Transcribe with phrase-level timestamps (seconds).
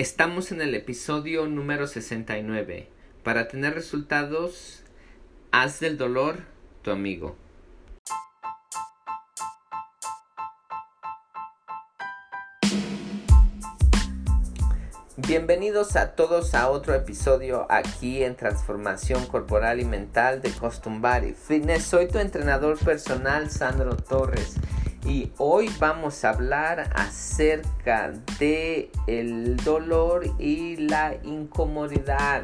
[0.00, 2.88] Estamos en el episodio número 69.
[3.22, 4.82] Para tener resultados,
[5.52, 6.38] haz del dolor
[6.80, 7.36] tu amigo.
[15.18, 21.34] Bienvenidos a todos a otro episodio aquí en Transformación Corporal y Mental de Custom Body
[21.34, 21.84] Fitness.
[21.84, 24.56] Soy tu entrenador personal Sandro Torres
[25.04, 32.42] y hoy vamos a hablar acerca de el dolor y la incomodidad.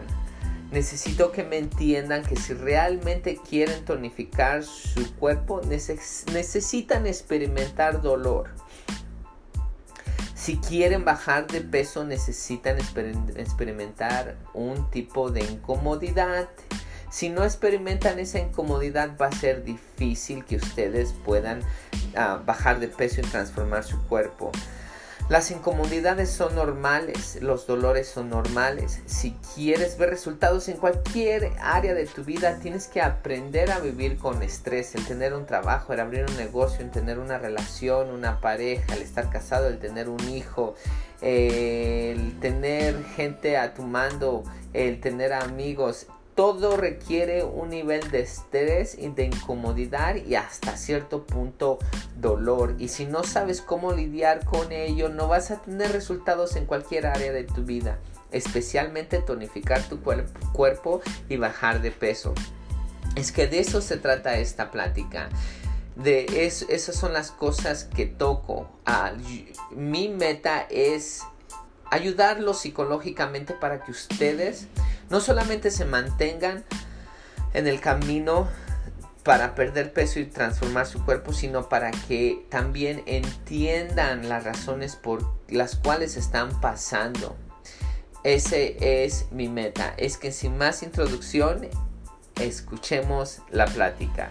[0.71, 8.51] Necesito que me entiendan que si realmente quieren tonificar su cuerpo necesitan experimentar dolor.
[10.35, 16.49] Si quieren bajar de peso necesitan experimentar un tipo de incomodidad
[17.11, 21.61] si no experimentan esa incomodidad va a ser difícil que ustedes puedan
[22.17, 24.53] ah, bajar de peso y transformar su cuerpo.
[25.29, 29.01] Las incomodidades son normales, los dolores son normales.
[29.07, 34.19] Si quieres ver resultados en cualquier área de tu vida, tienes que aprender a vivir
[34.19, 38.41] con estrés, el tener un trabajo, el abrir un negocio, el tener una relación, una
[38.41, 40.77] pareja, el estar casado, el tener un hijo,
[41.21, 46.07] el tener gente a tu mando, el tener amigos
[46.37, 51.79] todo requiere un nivel de estrés y de incomodidad y hasta cierto punto
[52.21, 52.77] dolor.
[52.79, 57.07] Y si no sabes cómo lidiar con ello, no vas a tener resultados en cualquier
[57.07, 57.99] área de tu vida,
[58.33, 62.35] especialmente tonificar tu cuerpo y bajar de peso.
[63.17, 65.31] Es que de eso se trata esta plática.
[65.97, 68.69] De esas son las cosas que toco.
[68.85, 69.13] Ah,
[69.71, 71.23] mi meta es
[71.91, 74.69] ayudarlos psicológicamente para que ustedes
[75.11, 76.65] no solamente se mantengan
[77.55, 78.49] en el camino
[79.23, 85.27] para perder peso y transformar su cuerpo, sino para que también entiendan las razones por
[85.49, 87.37] las cuales están pasando.
[88.23, 89.95] Ese es mi meta.
[89.97, 91.69] Es que sin más introducción,
[92.41, 94.31] escuchemos la plática.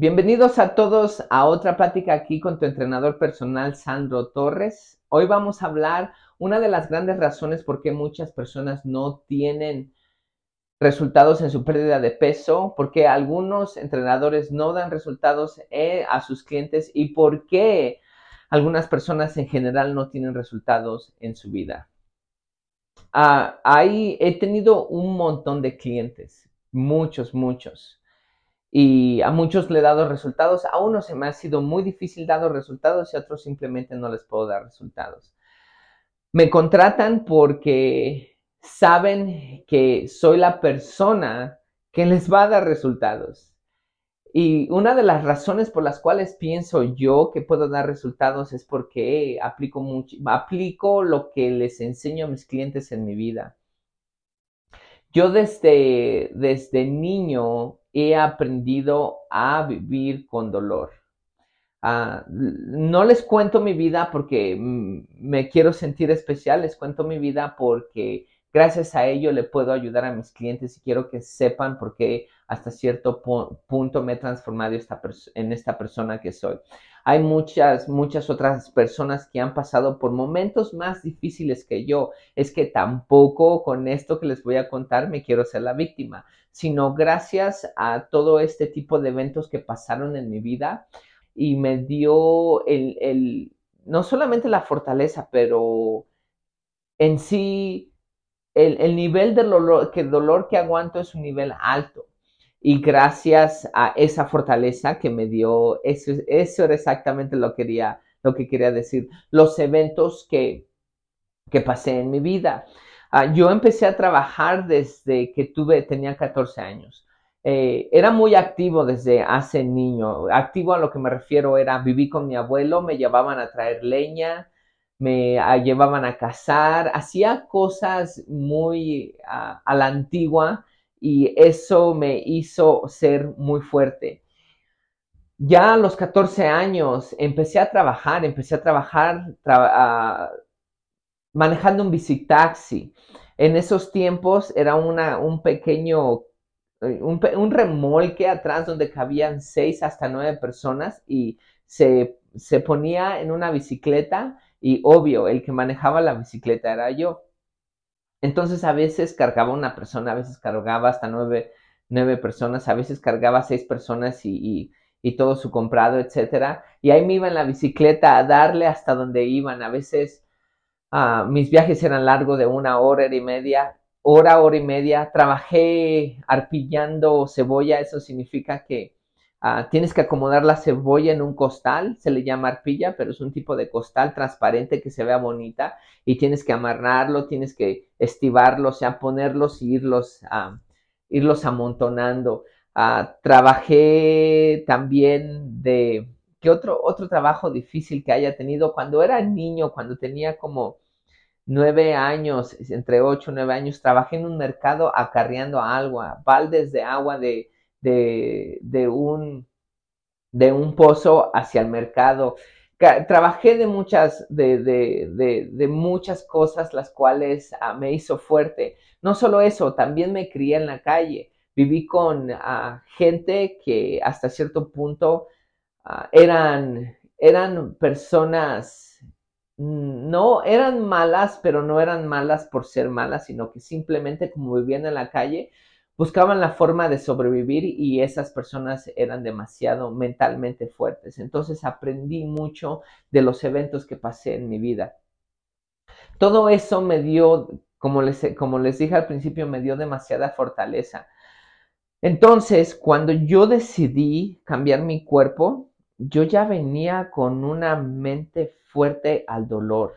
[0.00, 5.02] Bienvenidos a todos a otra plática aquí con tu entrenador personal Sandro Torres.
[5.08, 9.92] Hoy vamos a hablar una de las grandes razones por qué muchas personas no tienen
[10.78, 16.20] resultados en su pérdida de peso, por qué algunos entrenadores no dan resultados eh, a
[16.20, 18.00] sus clientes y por qué
[18.50, 21.88] algunas personas en general no tienen resultados en su vida.
[23.12, 27.98] Ah, ahí he tenido un montón de clientes, muchos, muchos
[28.70, 32.26] y a muchos le he dado resultados, a unos se me ha sido muy difícil
[32.26, 35.34] dar resultados y a otros simplemente no les puedo dar resultados.
[36.32, 41.60] Me contratan porque saben que soy la persona
[41.92, 43.54] que les va a dar resultados.
[44.32, 48.64] Y una de las razones por las cuales pienso yo que puedo dar resultados es
[48.64, 53.56] porque aplico, mucho, aplico lo que les enseño a mis clientes en mi vida.
[55.12, 60.90] Yo desde, desde niño he aprendido a vivir con dolor.
[61.80, 67.54] Ah, no les cuento mi vida porque me quiero sentir especial, les cuento mi vida
[67.56, 71.94] porque gracias a ello le puedo ayudar a mis clientes y quiero que sepan por
[71.94, 74.74] qué hasta cierto punto me he transformado
[75.34, 76.58] en esta persona que soy.
[77.10, 82.10] Hay muchas, muchas otras personas que han pasado por momentos más difíciles que yo.
[82.36, 86.26] Es que tampoco con esto que les voy a contar me quiero ser la víctima,
[86.50, 90.86] sino gracias a todo este tipo de eventos que pasaron en mi vida
[91.34, 93.52] y me dio el,
[93.86, 96.04] no solamente la fortaleza, pero
[96.98, 97.90] en sí
[98.52, 102.07] el, nivel de dolor que, dolor que aguanto es un nivel alto.
[102.60, 108.34] Y gracias a esa fortaleza que me dio, eso, eso era exactamente lo, quería, lo
[108.34, 110.66] que quería decir, los eventos que,
[111.50, 112.66] que pasé en mi vida.
[113.10, 117.06] Ah, yo empecé a trabajar desde que tuve, tenía 14 años.
[117.44, 120.26] Eh, era muy activo desde hace niño.
[120.30, 123.82] Activo a lo que me refiero era viví con mi abuelo, me llevaban a traer
[123.84, 124.50] leña,
[124.98, 130.66] me llevaban a cazar, hacía cosas muy ah, a la antigua
[131.00, 134.22] y eso me hizo ser muy fuerte.
[135.38, 139.36] Ya a los 14 años empecé a trabajar, empecé a trabajar
[141.32, 142.92] manejando un bicitaxi.
[143.36, 146.22] En esos tiempos era una, un pequeño,
[146.80, 153.30] eh, un, remolque atrás donde cabían seis hasta nueve personas y se, se ponía en
[153.30, 157.22] una bicicleta y obvio, el que manejaba la bicicleta era yo.
[158.20, 161.52] Entonces a veces cargaba una persona, a veces cargaba hasta nueve,
[161.88, 164.72] nueve personas, a veces cargaba seis personas y,
[165.02, 166.64] y, todo su comprado, etcétera.
[166.82, 169.62] Y ahí me iba en la bicicleta a darle hasta donde iban.
[169.62, 170.24] A veces
[170.90, 175.10] ah, mis viajes eran largos de una hora, y media, hora, hora y media.
[175.12, 178.97] Trabajé arpillando cebolla, eso significa que
[179.40, 183.20] Ah, tienes que acomodar la cebolla en un costal, se le llama arpilla, pero es
[183.20, 187.88] un tipo de costal transparente que se vea bonita y tienes que amarrarlo, tienes que
[188.00, 190.20] estivarlo, o sea, ponerlos y irlos,
[191.08, 192.44] irlos amontonando.
[192.74, 196.08] Ah, trabajé también de,
[196.40, 198.72] ¿qué otro, otro trabajo difícil que haya tenido?
[198.72, 200.78] Cuando era niño, cuando tenía como
[201.46, 206.82] nueve años, entre ocho y nueve años, trabajé en un mercado acarreando agua, baldes de
[206.82, 209.46] agua de de, un,
[210.32, 212.36] de un pozo hacia el mercado.
[212.78, 218.76] Trabajé de muchas, de, de, muchas cosas las cuales ah, me hizo fuerte.
[219.02, 221.32] No solo eso, también me crié en la calle.
[221.56, 225.26] Viví con ah, gente que hasta cierto punto
[225.84, 229.00] ah, eran, eran personas,
[229.56, 234.54] mm, no eran malas, pero no eran malas por ser malas, sino que simplemente como
[234.54, 235.50] vivían en la calle,
[235.98, 241.18] buscaban la forma de sobrevivir y esas personas eran demasiado mentalmente fuertes.
[241.18, 244.96] Entonces aprendí mucho de los eventos que pasé en mi vida.
[246.18, 251.08] Todo eso me dio, como les, como les dije al principio, me dio demasiada fortaleza.
[252.00, 259.48] Entonces, cuando yo decidí cambiar mi cuerpo, yo ya venía con una mente fuerte al
[259.48, 259.96] dolor.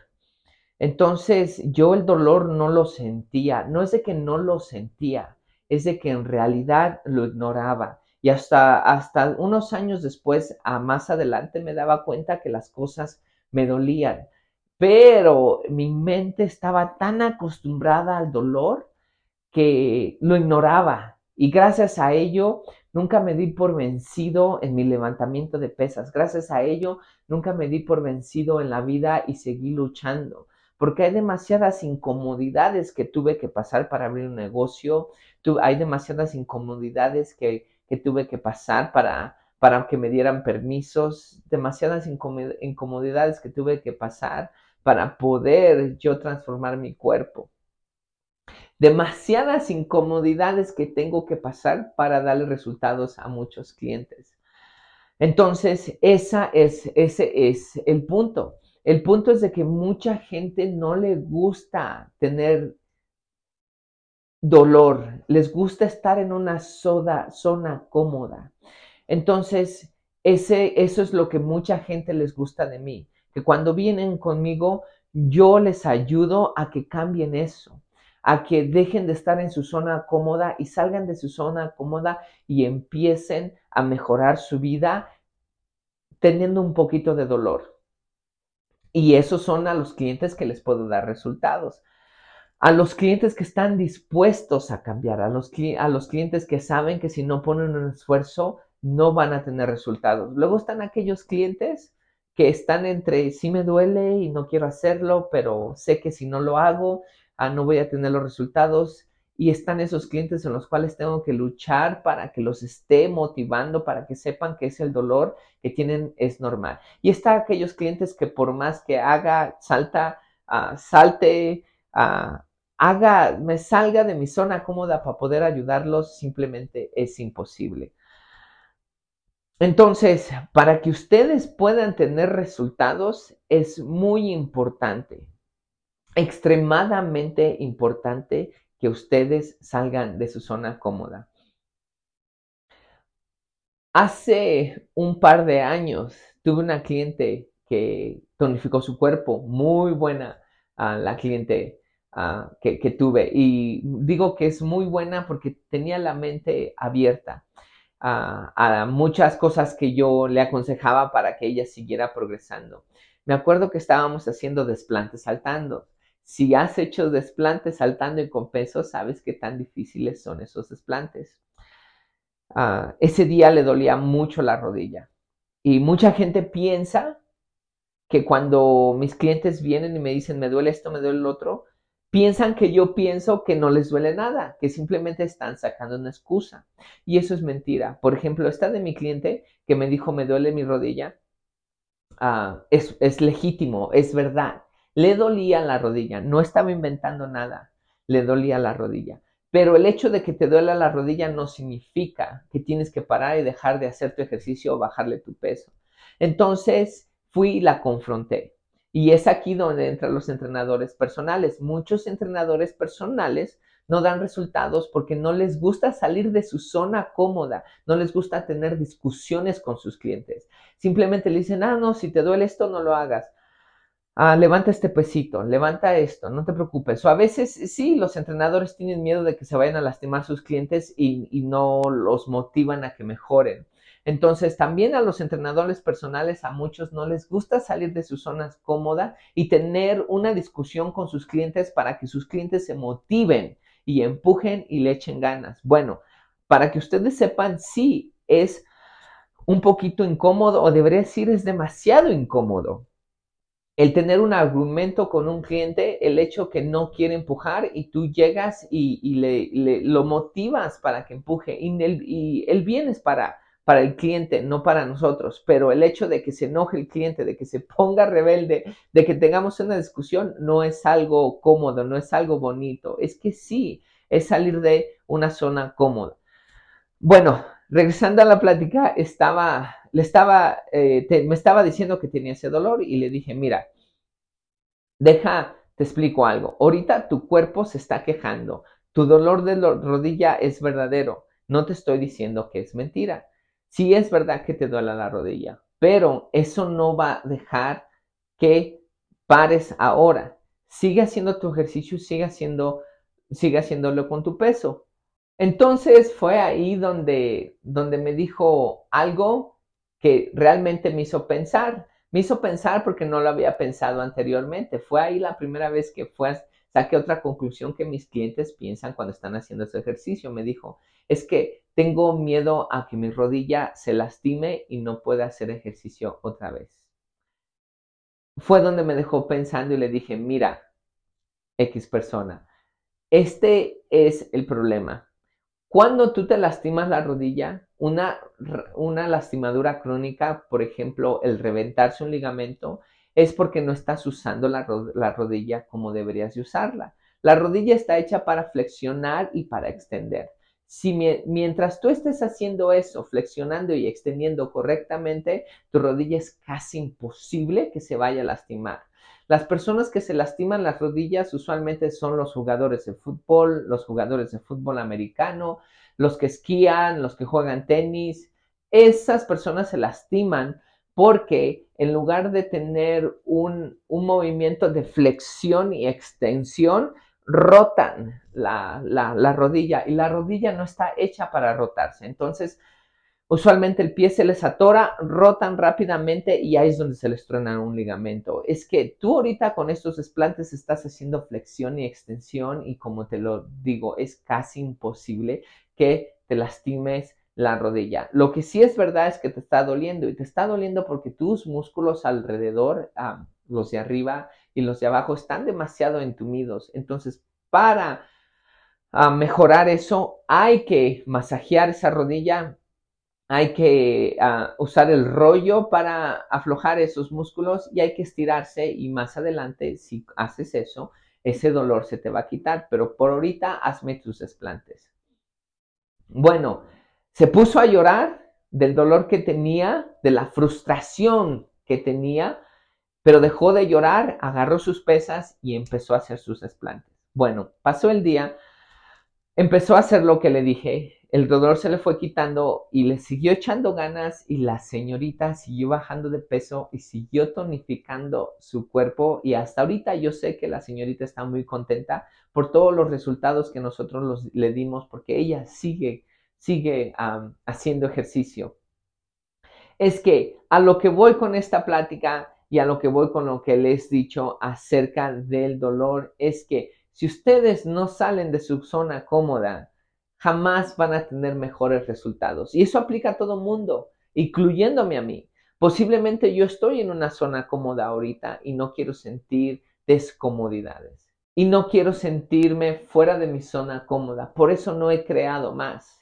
[0.80, 3.62] Entonces, yo el dolor no lo sentía.
[3.64, 5.36] No es de que no lo sentía,
[5.72, 8.00] es de que en realidad lo ignoraba.
[8.20, 13.22] Y hasta, hasta unos años después, a más adelante, me daba cuenta que las cosas
[13.52, 14.28] me dolían.
[14.76, 18.92] Pero mi mente estaba tan acostumbrada al dolor
[19.50, 21.16] que lo ignoraba.
[21.34, 26.12] Y gracias a ello, nunca me di por vencido en mi levantamiento de pesas.
[26.12, 26.98] Gracias a ello,
[27.28, 30.48] nunca me di por vencido en la vida y seguí luchando.
[30.82, 35.10] Porque hay demasiadas incomodidades que tuve que pasar para abrir un negocio,
[35.60, 37.68] hay demasiadas incomodidades que,
[38.02, 44.50] tuve que pasar para, para que me dieran permisos, demasiadas incomodidades que tuve que pasar
[44.82, 47.48] para poder yo transformar mi cuerpo.
[48.76, 54.36] Demasiadas incomodidades que tengo que pasar para darle resultados a muchos clientes.
[55.20, 58.58] Entonces, esa es, ese es el punto.
[58.84, 62.76] El punto es de que mucha gente no le gusta tener
[64.40, 68.52] dolor, les gusta estar en una soda, zona cómoda.
[69.06, 74.18] Entonces, ese, eso es lo que mucha gente les gusta de mí, que cuando vienen
[74.18, 77.80] conmigo, yo les ayudo a que cambien eso,
[78.22, 82.20] a que dejen de estar en su zona cómoda y salgan de su zona cómoda
[82.48, 85.08] y empiecen a mejorar su vida
[86.18, 87.71] teniendo un poquito de dolor.
[88.92, 91.82] Y esos son a los clientes que les puedo dar resultados
[92.62, 97.00] a los clientes que están dispuestos a cambiar, a los, a los clientes que saben
[97.00, 100.32] que si no ponen un esfuerzo no van a tener resultados.
[100.36, 101.92] Luego están aquellos clientes
[102.36, 106.38] que están entre sí me duele y no quiero hacerlo, pero sé que si no
[106.38, 107.02] lo hago
[107.36, 109.08] ah, no voy a tener los resultados.
[109.36, 113.84] Y están esos clientes en los cuales tengo que luchar para que los esté motivando,
[113.84, 116.80] para que sepan que es el dolor que tienen es normal.
[117.00, 120.20] Y está aquellos clientes que por más que haga, salta,
[120.50, 122.38] uh, salte, uh,
[122.76, 127.92] haga, me salga de mi zona cómoda para poder ayudarlos, simplemente es imposible.
[129.62, 135.24] Entonces, para que ustedes puedan tener resultados, es muy importante,
[136.16, 141.28] extremadamente importante que ustedes salgan de su zona cómoda.
[143.92, 149.38] Hace un par de años tuve una cliente que tonificó su cuerpo.
[149.46, 150.42] Muy buena
[150.76, 151.80] la cliente
[152.60, 153.30] que, tuve.
[153.32, 157.44] Y digo que es muy buena porque tenía la mente abierta
[158.00, 162.84] a muchas cosas que yo le aconsejaba para que ella siguiera progresando.
[163.26, 165.86] Me acuerdo que estábamos haciendo desplantes saltando.
[166.24, 171.38] Si has hecho desplantes saltando y con peso, sabes qué tan difíciles son esos desplantes.
[172.54, 175.10] Ah, ese día le dolía mucho la rodilla.
[175.62, 177.20] Y mucha gente piensa
[178.08, 181.64] que cuando mis clientes vienen y me dicen, me duele esto, me duele el otro,
[182.10, 186.66] piensan que yo pienso que no les duele nada, que simplemente están sacando una excusa.
[187.06, 187.98] Y eso es mentira.
[188.02, 191.16] Por ejemplo, esta de mi cliente que me dijo, me duele mi rodilla,
[192.18, 194.62] ah, es legítimo, es verdad.
[194.94, 197.72] Le dolía la rodilla, no estaba inventando nada,
[198.06, 199.20] le dolía la rodilla.
[199.50, 203.38] Pero el hecho de que te duela la rodilla no significa que tienes que parar
[203.38, 205.72] y dejar de hacer tu ejercicio o bajarle tu peso.
[206.18, 208.56] Entonces fui y la confronté.
[208.92, 211.60] Y es aquí donde entran los entrenadores personales.
[211.60, 213.58] Muchos entrenadores personales
[213.88, 218.46] no dan resultados porque no les gusta salir de su zona cómoda, no les gusta
[218.46, 220.48] tener discusiones con sus clientes.
[220.78, 223.30] Simplemente le dicen, ah, no, si te duele esto, no lo hagas.
[224.14, 227.02] Ah, levanta este pesito, levanta esto, no te preocupes.
[227.04, 230.42] O a veces sí, los entrenadores tienen miedo de que se vayan a lastimar sus
[230.42, 233.66] clientes y, y no los motivan a que mejoren.
[234.04, 238.56] Entonces, también a los entrenadores personales, a muchos no les gusta salir de sus zonas
[238.62, 244.02] cómodas y tener una discusión con sus clientes para que sus clientes se motiven y
[244.02, 245.58] empujen y le echen ganas.
[245.62, 246.00] Bueno,
[246.48, 248.64] para que ustedes sepan, sí es
[249.46, 252.86] un poquito incómodo o debería decir es demasiado incómodo
[253.76, 258.06] el tener un argumento con un cliente, el hecho que no quiere empujar y tú
[258.06, 261.56] llegas y, le, lo motivas para que empuje.
[261.58, 265.82] Y el, y el bien es para, para el cliente, no para nosotros, pero el
[265.82, 269.58] hecho de que se enoje el cliente, de que se ponga rebelde, de que tengamos
[269.60, 274.60] una discusión, no es algo cómodo, no es algo bonito, es que sí, es salir
[274.60, 276.18] de una zona cómoda.
[276.98, 282.50] Bueno, regresando a la plática, estaba le estaba, eh, me estaba diciendo que tenía ese
[282.50, 283.68] dolor y le dije, mira,
[284.98, 286.56] deja, te explico algo.
[286.60, 288.64] Ahorita tu cuerpo se está quejando.
[288.92, 291.26] Tu dolor de rodilla es verdadero.
[291.48, 293.26] No te estoy diciendo que es mentira.
[293.68, 297.86] Sí es verdad que te duele la rodilla, pero eso no va a dejar
[298.38, 298.82] que
[299.26, 300.38] pares ahora.
[300.68, 302.82] Sigue haciendo tu ejercicio, sigue haciendo,
[303.30, 304.86] sigue haciéndolo con tu peso.
[305.38, 309.51] Entonces fue ahí donde, donde me dijo algo
[310.02, 311.86] que realmente me hizo pensar.
[312.10, 314.80] Me hizo pensar porque no lo había pensado anteriormente.
[314.80, 316.36] Fue ahí la primera vez que fue,
[316.72, 320.30] saqué otra conclusión que mis clientes piensan cuando están haciendo ese ejercicio.
[320.30, 325.26] Me dijo, es que tengo miedo a que mi rodilla se lastime y no pueda
[325.26, 326.76] hacer ejercicio otra vez.
[328.38, 330.62] Fue donde me dejó pensando y le dije, mira,
[331.56, 332.48] X persona,
[333.10, 335.11] este es el problema.
[335.72, 338.20] Cuando tú te lastimas la rodilla, una,
[338.74, 342.80] una lastimadura crónica, por ejemplo, el reventarse un ligamento,
[343.14, 344.64] es porque no estás usando la,
[345.16, 346.94] rodilla como deberías de usarla.
[347.22, 350.32] La rodilla está hecha para flexionar y para extender.
[350.66, 350.92] Si
[351.24, 357.80] mientras tú estés haciendo eso, flexionando y extendiendo correctamente, tu rodilla es casi imposible que
[357.80, 358.82] se vaya a lastimar.
[359.32, 364.30] Las personas que se lastiman las rodillas usualmente son los jugadores de fútbol, los jugadores
[364.30, 365.60] de fútbol americano,
[365.96, 368.30] los que esquían, los que juegan tenis.
[368.70, 370.60] Esas personas se lastiman
[370.92, 376.92] porque en lugar de tener un, movimiento de flexión y extensión,
[377.24, 382.04] rotan la, la, rodilla y la rodilla no está hecha para rotarse.
[382.04, 382.60] Entonces,
[383.32, 387.58] Usualmente el pie se les atora, rotan rápidamente y ahí es donde se les truena
[387.60, 388.42] un ligamento.
[388.46, 393.16] Es que tú ahorita con estos desplantes estás haciendo flexión y extensión y como te
[393.16, 398.10] lo digo, es casi imposible que te lastimes la rodilla.
[398.12, 401.08] Lo que sí es verdad es que te está doliendo y te está doliendo porque
[401.08, 402.92] tus músculos alrededor,
[403.48, 406.70] los de arriba y los de abajo, están demasiado entumidos.
[406.74, 408.04] Entonces, para
[408.92, 412.58] mejorar eso, hay que masajear esa rodilla
[413.32, 418.90] hay que ah, usar el rollo para aflojar esos músculos y hay que estirarse y
[418.90, 420.92] más adelante, si haces eso,
[421.24, 424.90] ese dolor se te va a quitar, pero por ahorita hazme tus desplantes.
[426.08, 426.64] Bueno,
[427.12, 432.38] se puso a llorar del dolor que tenía, de la frustración que tenía,
[433.02, 436.92] pero dejó de llorar, agarró sus pesas y empezó a hacer sus desplantes.
[437.14, 438.36] Bueno, pasó el día,
[439.36, 442.98] empezó a hacer lo que le dije, el dolor se le fue quitando y le
[442.98, 449.20] siguió echando ganas y la señorita siguió bajando de peso y siguió tonificando su cuerpo
[449.22, 453.50] y hasta ahorita yo sé que la señorita está muy contenta por todos los resultados
[453.52, 456.06] que nosotros le dimos porque ella sigue,
[456.38, 456.94] sigue
[457.44, 458.56] haciendo ejercicio.
[459.78, 463.26] Es que a lo que voy con esta plática y a lo que voy con
[463.26, 468.40] lo que les he dicho acerca del dolor es que si ustedes no salen de
[468.40, 469.71] su zona cómoda,
[470.22, 472.54] jamás van a tener mejores resultados.
[472.54, 475.28] Y eso aplica a todo mundo, incluyéndome a mí.
[475.58, 481.08] Posiblemente yo estoy en una zona cómoda ahorita y no quiero sentir descomodidades.
[481.34, 484.32] Y no quiero sentirme fuera de mi zona cómoda.
[484.32, 485.98] Por eso no he creado más.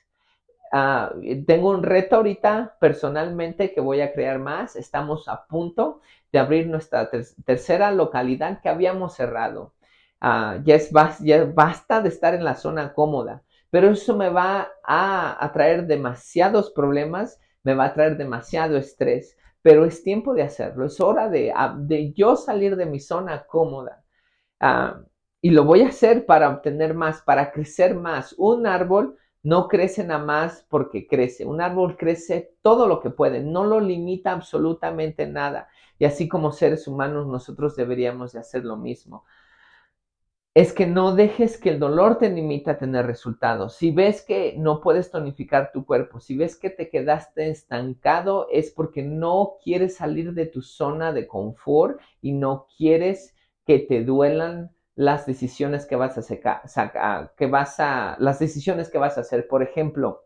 [0.71, 1.15] Ah,
[1.47, 4.77] tengo un reto ahorita personalmente que voy a crear más.
[4.77, 7.09] Estamos a punto de abrir nuestra
[7.47, 9.73] tercera localidad que habíamos cerrado.
[10.21, 14.69] Ah, ya, es, ya basta de estar en la zona cómoda pero eso me va
[14.85, 20.87] a, traer demasiados problemas, me va a traer demasiado estrés, pero es tiempo de hacerlo,
[20.87, 24.05] es hora de, de yo salir de mi zona cómoda.
[24.61, 25.03] Ah,
[25.43, 28.35] y lo voy a hacer para obtener más, para crecer más.
[28.37, 31.47] Un árbol no crece nada más porque crece.
[31.47, 35.69] Un árbol crece todo lo que puede, no lo limita absolutamente nada.
[35.99, 39.25] Y así como seres humanos nosotros deberíamos de hacer lo mismo
[40.55, 43.77] es que no dejes que el dolor te limite a tener resultados.
[43.77, 48.71] Si ves que no puedes tonificar tu cuerpo, si ves que te quedaste estancado, es
[48.73, 54.73] porque no quieres salir de tu zona de confort y no quieres que te duelan
[54.97, 59.47] las decisiones que vas a sacar, que vas a, las decisiones que vas a hacer.
[59.47, 60.25] Por ejemplo,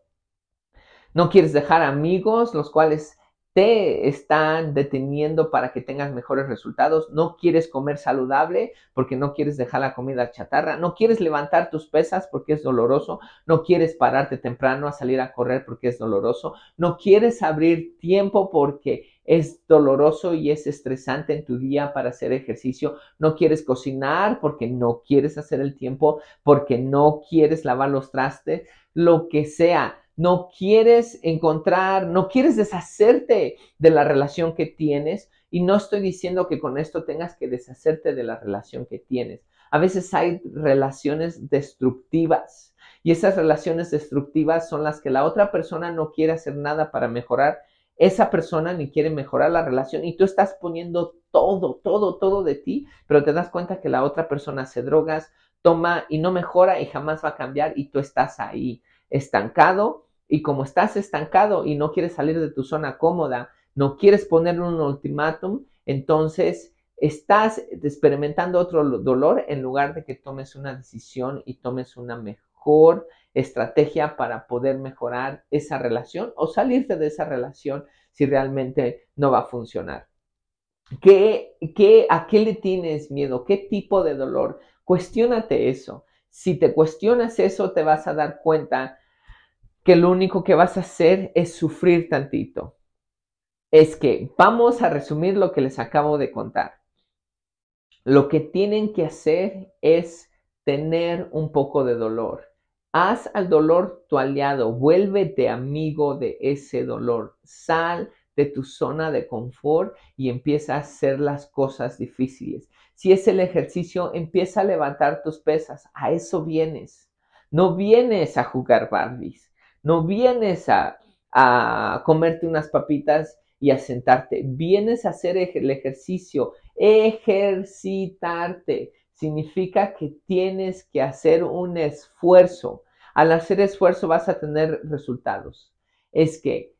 [1.13, 3.19] no quieres dejar amigos los cuales
[3.55, 9.55] te están deteniendo para que tengas mejores resultados, no quieres comer saludable porque no quieres
[9.55, 14.37] dejar la comida chatarra, no quieres levantar tus pesas porque es doloroso, no quieres pararte
[14.37, 20.33] temprano a salir a correr porque es doloroso, no quieres abrir tiempo porque es doloroso
[20.33, 25.37] y es estresante en tu día para hacer ejercicio, no quieres cocinar porque no quieres
[25.37, 32.07] hacer el tiempo, porque no quieres lavar los trastes, lo que sea no quieres encontrar,
[32.07, 35.29] no quieres deshacerte de la relación que tienes.
[35.49, 39.41] Y no estoy diciendo que con esto tengas que deshacerte de la relación que tienes.
[39.71, 42.73] A veces hay relaciones destructivas
[43.03, 47.07] y esas relaciones destructivas son las que la otra persona no quiere hacer nada para
[47.07, 47.59] mejorar.
[47.97, 52.55] Esa persona ni quiere mejorar la relación y tú estás poniendo todo, todo, todo de
[52.55, 56.79] ti, pero te das cuenta que la otra persona hace drogas, toma y no mejora
[56.79, 61.75] y jamás va a cambiar y tú estás ahí estancado y como estás estancado y
[61.75, 68.59] no quieres salir de tu zona cómoda, no quieres poner un ultimátum, entonces estás experimentando
[68.59, 74.47] otro dolor en lugar de que tomes una decisión y tomes una mejor estrategia para
[74.47, 80.07] poder mejorar esa relación o salirte de esa relación si realmente no va a funcionar.
[81.01, 83.43] ¿Qué, qué, ¿A qué le tienes miedo?
[83.43, 84.59] ¿Qué tipo de dolor?
[84.83, 86.05] Cuestiónate eso.
[86.29, 88.99] Si te cuestionas eso, te vas a dar cuenta
[89.85, 92.75] que lo único que vas a hacer es sufrir tantito.
[93.69, 96.81] Es que vamos a resumir lo que les acabo de contar.
[98.03, 100.31] Lo que tienen que hacer es
[100.63, 102.45] tener un poco de dolor.
[102.93, 107.37] Haz al dolor tu aliado, vuélvete amigo de ese dolor.
[107.43, 112.71] Sal de tu zona de confort y empieza a hacer las cosas difíciles.
[112.95, 115.87] Si es el ejercicio, empieza a levantar tus pesas.
[115.93, 117.11] A eso vienes.
[117.51, 119.51] No vienes a jugar Barbies.
[119.85, 120.99] No vienes a,
[122.05, 124.41] comerte unas papitas y a sentarte.
[124.43, 128.93] Vienes a hacer el ejercicio, ejercitarte.
[129.13, 132.81] Significa que tienes que hacer un esfuerzo.
[133.13, 135.71] Al hacer esfuerzo vas a tener resultados.
[136.11, 136.73] Es que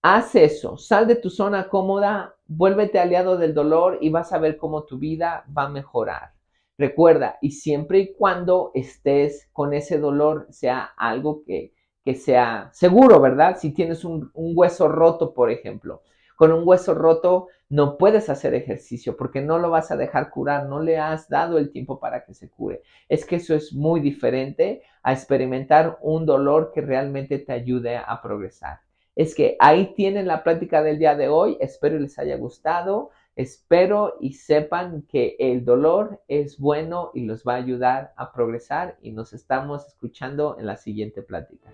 [0.00, 4.56] haz eso, sal de tu zona cómoda, vuélvete aliado del dolor y vas a ver
[4.56, 6.34] cómo tu vida va a mejorar.
[6.78, 13.20] Recuerda, y siempre y cuando estés con ese dolor, sea algo que que sea seguro,
[13.20, 13.56] ¿verdad?
[13.58, 16.02] Si tienes un, hueso roto, por ejemplo.
[16.36, 20.66] Con un hueso roto no puedes hacer ejercicio porque no lo vas a dejar curar,
[20.66, 22.82] no le has dado el tiempo para que se cure.
[23.08, 28.20] Es que eso es muy diferente a experimentar un dolor que realmente te ayude a
[28.20, 28.80] progresar.
[29.14, 31.56] Es que ahí tienen la práctica del día de hoy.
[31.60, 33.10] Espero les haya gustado.
[33.34, 38.98] Espero y sepan que el dolor es bueno y los va a ayudar a progresar
[39.00, 41.70] y nos estamos escuchando en la siguiente plática.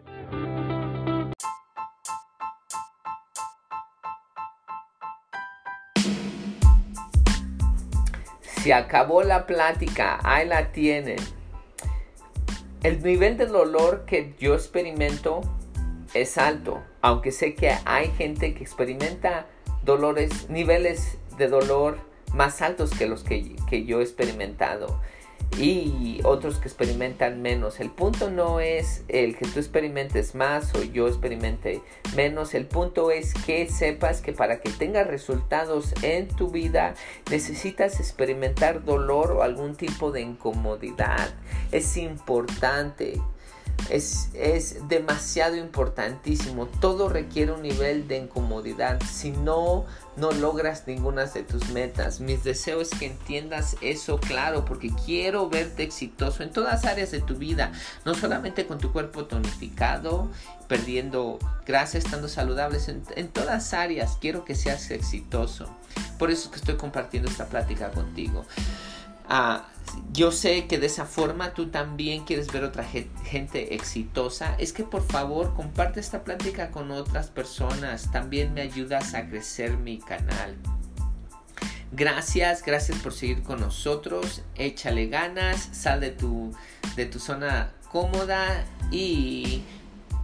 [8.42, 11.18] Se acabó la plática, ahí la tienen.
[12.84, 15.40] El nivel de dolor que yo experimento
[16.14, 19.46] es alto, aunque sé que hay gente que experimenta
[19.84, 21.98] dolores, niveles de dolor
[22.34, 25.00] más altos que los que, que yo he experimentado
[25.56, 27.80] y otros que experimentan menos.
[27.80, 31.80] El punto no es el que tú experimentes más o yo experimente
[32.14, 32.54] menos.
[32.54, 36.94] El punto es que sepas que para que tengas resultados en tu vida
[37.30, 41.34] necesitas experimentar dolor o algún tipo de incomodidad.
[41.72, 43.20] Es importante
[43.90, 44.30] es,
[44.88, 46.66] demasiado importantísimo.
[46.66, 49.00] Todo requiere un nivel de incomodidad.
[49.02, 49.86] Si no,
[50.16, 52.20] no logras ninguna de tus metas.
[52.20, 57.20] Mis deseos es que entiendas eso claro, porque quiero verte exitoso en todas áreas de
[57.20, 57.72] tu vida.
[58.04, 60.28] No solamente con tu cuerpo tonificado,
[60.68, 62.88] perdiendo grasa, estando saludables.
[62.88, 65.74] En, en todas áreas quiero que seas exitoso.
[66.18, 68.44] Por eso es que estoy compartiendo esta plática contigo.
[69.28, 69.68] Ah,
[70.12, 74.54] yo sé que de esa forma tú también quieres ver otra gente exitosa.
[74.58, 78.10] Es que por favor comparte esta plática con otras personas.
[78.10, 80.56] También me ayudas a crecer mi canal.
[81.92, 84.42] Gracias, gracias por seguir con nosotros.
[84.56, 86.52] Échale ganas, sal de tu,
[86.96, 89.62] de tu zona cómoda y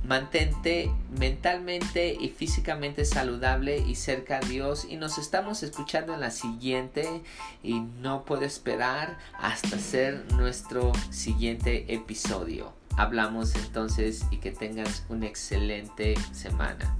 [0.04, 6.30] Mantente mentalmente y físicamente saludable y cerca a Dios y nos estamos escuchando en la
[6.30, 7.22] siguiente
[7.62, 12.74] y no puedo esperar hasta hacer nuestro siguiente episodio.
[12.96, 16.96] Hablamos entonces y que tengas una excelente semana.